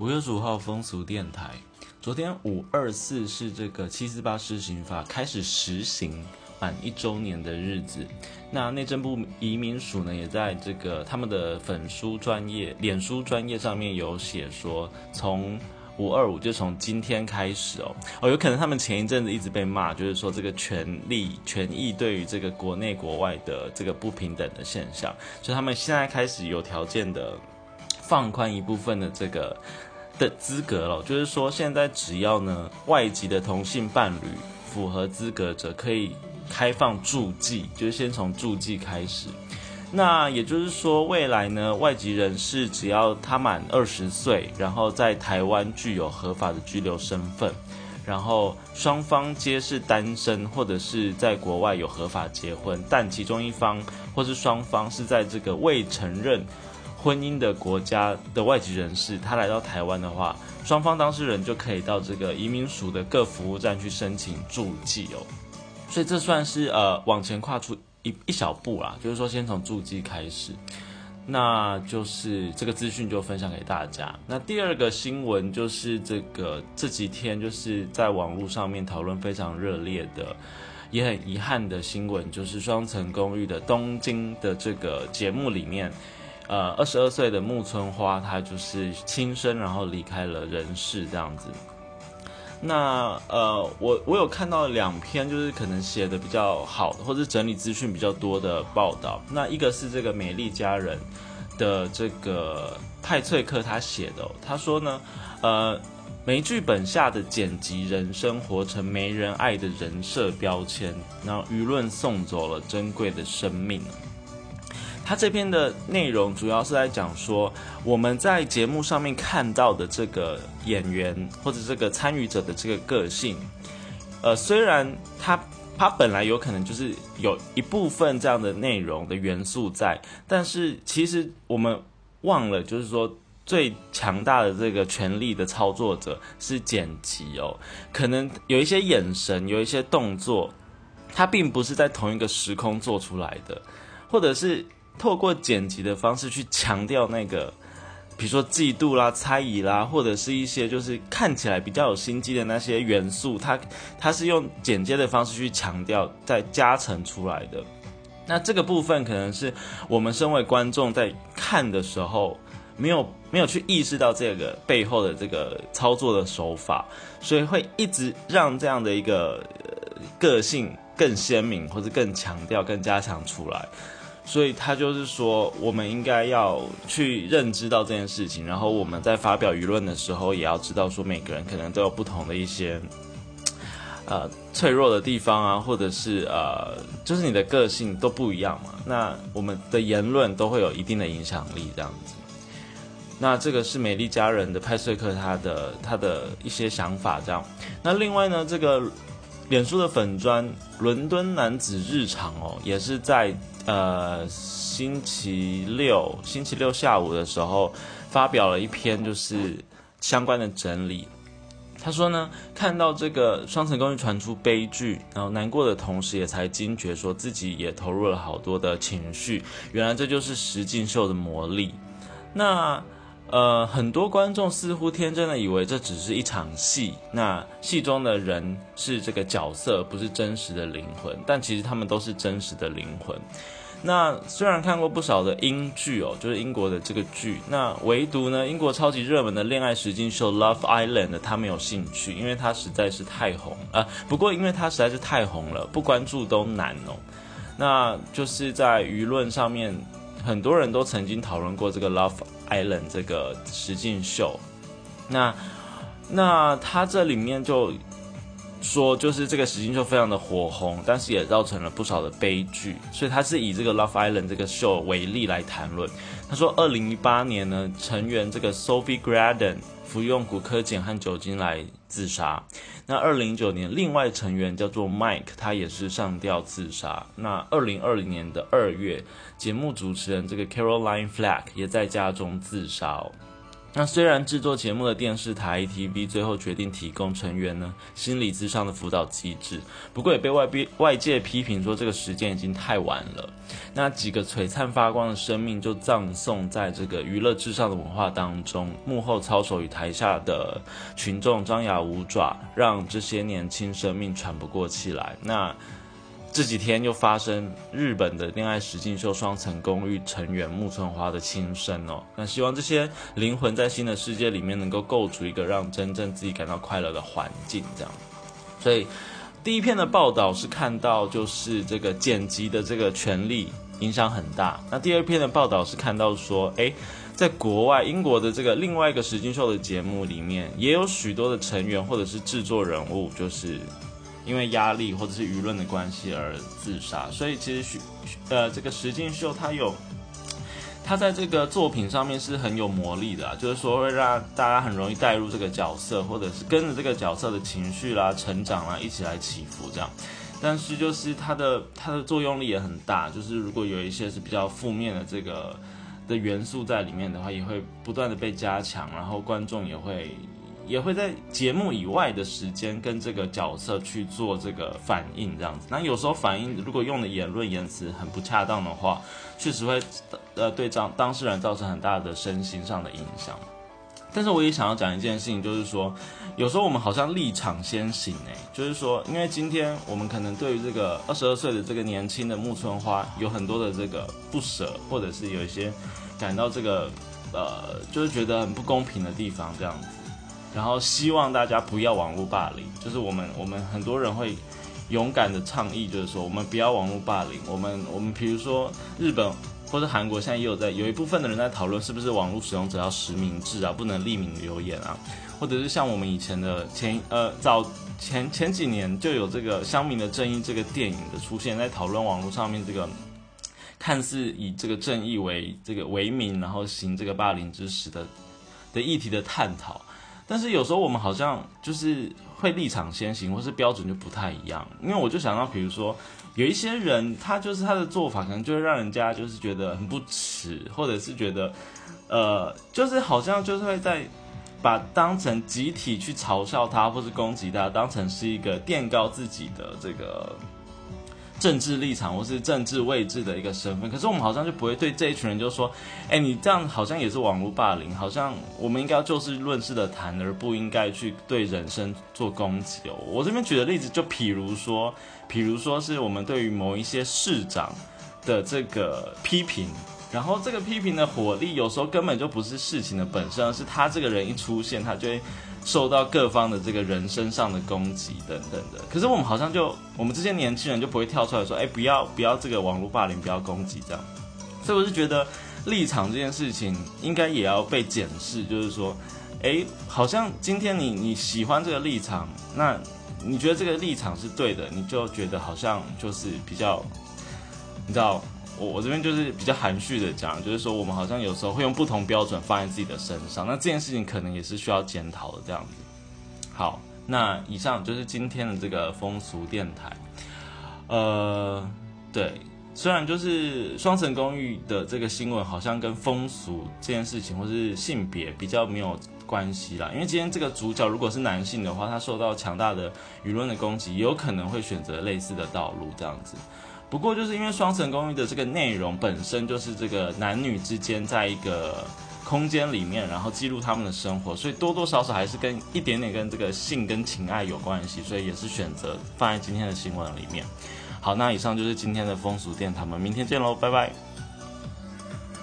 [0.00, 1.50] 五月十五号风俗电台，
[2.00, 6.24] 昨天五二四是这个七四八施行法开始实行
[6.60, 8.06] 满一周年的日子。
[8.48, 15.58] 那内政部移民署呢，也在这个他们的粉书专业、脸书专业上面有写说，从
[15.96, 17.92] 五二五就从今天开始哦
[18.22, 27.36] 哦，有可能他们前一阵子一直被骂，就是说这个权利权益对于这个国内国外的这个不平等的现象，所以他们现在开始有条件的
[28.00, 29.56] 放宽一部分的这个。
[30.18, 34.28] 的资格了，就是说现在只要呢外籍的同性伴侣
[34.66, 36.12] 符合资格者，可以
[36.50, 39.28] 开放住记，就是先从住记开始。
[39.90, 47.50] 那也就是说，未来呢外籍人士只要他满二十岁，然后在台湾具有合法的居留身份，
[48.04, 53.82] 然后双方皆是单身或者是在国外有合法结婚，但其中一方
[54.14, 56.44] 或是双方是在这个未承认。
[57.00, 65.22] 婚姻的国家的外籍人士，他来到台湾的话，双方当事人就可以到这个移民署的各服务站去申请住记哦。
[65.88, 70.52] 所以这算是呃往前跨出一一小步啦，就是说先从住记开始。
[71.30, 74.18] 那就是这个资讯就分享给大家。
[74.26, 80.34] 那第二个新闻就是这个这几天就是在网络上面讨论非常热烈的，
[80.90, 85.92] 也很遗憾的新闻，就是双层公寓的东京的这个节目里面。
[86.48, 91.48] 呃，二十二岁的木村花，她就是轻生，然后离开了人世这样子。
[92.60, 99.22] 那呃，我我有看到两篇，就是可能写的比较好的，或者整理资讯比较多的报道。
[99.30, 100.98] 那一个是这个美丽佳人
[101.56, 105.00] 的这个派翠克他写的，他说呢，
[105.42, 105.80] 呃，
[106.24, 110.92] 没剧本下的剪辑人生活成没人爱的人设标签，
[111.24, 113.80] 然后舆论送走了珍贵的生命。
[115.08, 117.50] 他这篇的内容主要是在讲说，
[117.82, 123.34] 我们在节目上面看到的这个演员或者这个参与者的这个个性，
[124.20, 125.42] 呃，虽然他
[125.78, 131.80] 他本来有可能就是有一部分这样的内容的元素在，但是其实我们
[132.20, 133.10] 忘了，就是说
[133.46, 137.58] 最强大的这个权力的操作者是剪辑哦，
[137.94, 140.52] 可能有一些眼神，有一些动作，
[141.14, 143.62] 它并不是在同一个时空做出来的，
[144.10, 144.66] 或者是。
[144.98, 147.52] 透过剪辑的方式去强调那个，
[148.16, 153.58] 比如说嫉妒啦、猜疑啦，或者是一些就是看起来比较有心机的那些元素，它
[153.98, 157.62] 它是用剪接的方式去强调、再加成出来的。
[158.26, 159.54] 那这个部分可能是
[159.88, 162.36] 我们身为观众在看的时候，
[162.76, 166.84] 没有没有去意识到这个背后的这个操作的手法，
[167.20, 169.42] 所以会一直让这样的一个
[170.18, 173.66] 个性更鲜明，或者更强调、更加强出来。
[174.28, 182.78] 所以他就是说，我们应该要去认知到这件事情，然后我们在发表舆论的时候，也要知道说，每个人可能都有不同的一些，
[184.04, 188.74] 呃，脆弱的地方啊，或者是呃，就是你的个性都不一样嘛。
[188.84, 192.14] 那我们的言论都会有一定的影响力，这样子。
[193.18, 197.42] 那这个是美丽佳人的派翠克他的他的一些想法，这样。
[197.82, 198.82] 那另外呢，这个
[199.48, 200.46] 脸书的粉砖
[200.78, 203.34] 伦敦男子日常哦，也是在。
[203.68, 207.70] 呃，星期六星期六下午的时候，
[208.08, 209.62] 发表了一篇就是
[210.00, 211.06] 相关的整理。
[211.78, 219.44] 他说呢，看到这个双层公寓传出悲剧，然后难过的同时，也才惊觉说自己也投入了好多的情绪。
[219.72, 221.74] 原来这就是实境秀的魔力。
[222.32, 222.82] 那
[223.30, 231.14] 呃，很多观众似乎天真的以为这只是一场戏，那戏中的人是这个角色，不是真实的灵魂。
[231.26, 233.14] 但其实他们都是真实的灵魂。
[233.80, 243.86] 那虽然看过不少的英剧哦，就是英国的这个剧，那唯独呢，英国超级热门的恋爱实境秀《Love Island》他没有兴趣，因为他实在是太红啊。
[244.08, 246.96] 不过因为他实在是太红了，不关注都难哦。
[247.56, 249.72] 那就是在舆论上面，
[250.24, 252.16] 很多人都曾经讨论过这个《Love
[252.48, 254.38] Island》这个实境秀。
[255.08, 255.34] 那
[256.08, 257.72] 那他这里面就。
[258.60, 265.88] 说就是这个实境秀非常的火红，但是也造成了不少的悲剧，所以他是以这个 Love Island 这个秀为例来谈论。
[266.28, 272.44] 他说，二零一八年呢，成员这个 Sophie Graden 服用骨科碱和酒精来自杀。
[272.86, 277.06] 那二零一九年，另外成员叫做 Mike，他也是上吊自杀。
[277.16, 279.02] 那二零二零年的二月，
[279.38, 283.02] 节目主持人这个 Caroline Flack 也在家中自杀。
[283.74, 289.60] 那虽然制作节目的电视台 ATV 最后决定提供成员呢心理咨商的辅导机制，
[289.94, 293.30] 不过也被外边外界批评说这个时间已经太晚了。
[293.74, 300.60] 那几个璀璨发光的生命就葬送在这个娱乐至上的文化当中，幕后操守与台下的
[300.96, 305.14] 群众张牙舞爪，让这些年轻生命喘不过气来。
[305.22, 305.54] 那。
[306.30, 317.90] 这几天又发生日本的恋爱实境秀双层公寓成员木村花的轻生哦，那希望这些灵魂在新的世界里面能够构筑一个让真正自己感到快乐的环境，这样。
[318.60, 318.86] 所以
[319.42, 323.48] 第一篇的报道是看到就是这个剪辑的这个权利
[323.80, 326.72] 影响很大，那第二篇的报道是看到说，诶，
[327.16, 333.58] 在国外英国的这个另外一个实境秀的节目里面，也有许多的成员或者是制作人物就是。
[334.28, 337.80] 因为压力或者是舆论的关系而自杀，所以其实徐
[338.28, 339.74] 呃这个石进秀他有
[340.84, 349.88] 他在这个作品上面是很有魔力的，就是说会让大家很容易带入这个角色，或者是跟着这个角色的情绪啦、成长啦一起来起伏这样。
[350.42, 355.58] 但是就是它的它的作用力也很大，就是如果有一些是比较负面的这个
[356.06, 360.14] 的元素在里面的话，也会不断的被加强，然后观众也会。
[360.68, 365.66] 也会在节目以外的时间跟这个角色去做这个反应，这样子。
[365.70, 369.00] 那有时候反应如果用的言论言辞很不恰当的话，
[369.38, 369.80] 确实会
[370.34, 373.36] 呃对当当事人造成很大的身心上的影响。
[374.10, 375.94] 但是我也想要讲一件事情，就是说
[376.36, 385.70] 有时候我们好像立场先行诶，就是说因为今天我们可能对于这个二十二岁的这个年轻的木村花有很多的这个不舍，或者是有一些
[386.18, 386.90] 感到这个
[387.32, 389.88] 呃就是觉得很不公平的地方，这样子。
[390.54, 394.34] 然后希望大家不要网络霸凌，就是我们我们很多人会
[394.88, 397.38] 勇敢的倡议，就是说我们不要网络霸凌。
[397.46, 399.30] 我们我们比如说日本
[399.70, 404.96] 或者韩国现在也有在有一部分的人在讨论，是不是网络使用者要实名制啊，不能匿名留言啊，
[405.38, 407.64] 或者是像我们以前的前呃早
[407.98, 412.88] 前前几年就有这个《乡民的正义》这个电影的出现，在讨论网络上面这个
[413.78, 418.06] 看似以这个正义为这个为名，然后行这个霸凌之实的
[418.72, 419.82] 的议题的探讨。
[420.28, 424.64] 但是有时候我们好像就是会立场先行，或是标准就不太一样。
[424.82, 425.96] 因为我就想到，比如说
[426.34, 431.52] 有一些人，他就是他的做法，可能就会让人家就是觉得很不耻，或者是觉得，
[432.08, 434.06] 呃，就是好像就是会在
[434.60, 440.36] 把当成集体去嘲笑他，或是攻击他，当成是一个垫高自己的这个。
[441.38, 445.70] 政治立场或是政治位置的一个身份，可是我们好像就不会对这一群人就说，
[446.08, 452.94] 哎，你这样好像也是网络霸凌，好像我们应该要就事论事的谈，而不应该去对人身做攻击哦。
[453.06, 454.94] 我这边举的例子，就譬如说，
[455.30, 457.72] 譬如说是我们对于某一些市长
[458.24, 459.68] 的这个批评。
[460.10, 465.20] 然后这个批评的火力有时候根本就不是事情的本身，而是他这个人一出现，他就会
[465.68, 468.82] 受到各方的这个人身上的攻击等等的。
[468.90, 474.02] 可是我们好像就我们这些年轻人就不会跳出来说，哎，不要不要这个网络霸凌，不要攻击这样。
[474.64, 475.26] 所以我是觉得
[475.66, 478.96] 立场这件事情应该也要被检视，就是说，
[479.42, 482.26] 哎，好像今天你你喜欢这个立场，
[482.56, 482.80] 那
[483.22, 486.82] 你觉得这个立场是对的，你就觉得好像就是比较，
[487.86, 488.24] 你知道。
[488.58, 495.74] 我我这边就是比较含蓄的讲，就是说我们好像有时候会用不同标准放在自己的身上，那这件事情可能也是需要检讨的这样子。
[496.52, 499.96] 好，那以上就是今天的这个风俗电台。
[500.88, 501.70] 呃，
[502.12, 502.32] 对，
[502.74, 512.90] 虽然就是双层公寓的这个新闻好像跟风俗这件事情或是性别比较没有关系啦，因为今天这个主角如果是男性的话，他受到强大的
[513.24, 516.34] 舆论的攻击，有可能会选择类似的道路这样子。
[516.90, 521.84] 不过，就是因为双层公寓的这个内容本身就是这个男女之间在一个
[522.24, 530.44] 空间里面，然后记录他们的生活，所以多多少少还是跟一点点跟这个性跟情爱有关系，所以也是选择放在今天的新闻里面。
[531.00, 534.07] 好，那以上就是今天的风俗店，他们明天见喽，拜拜。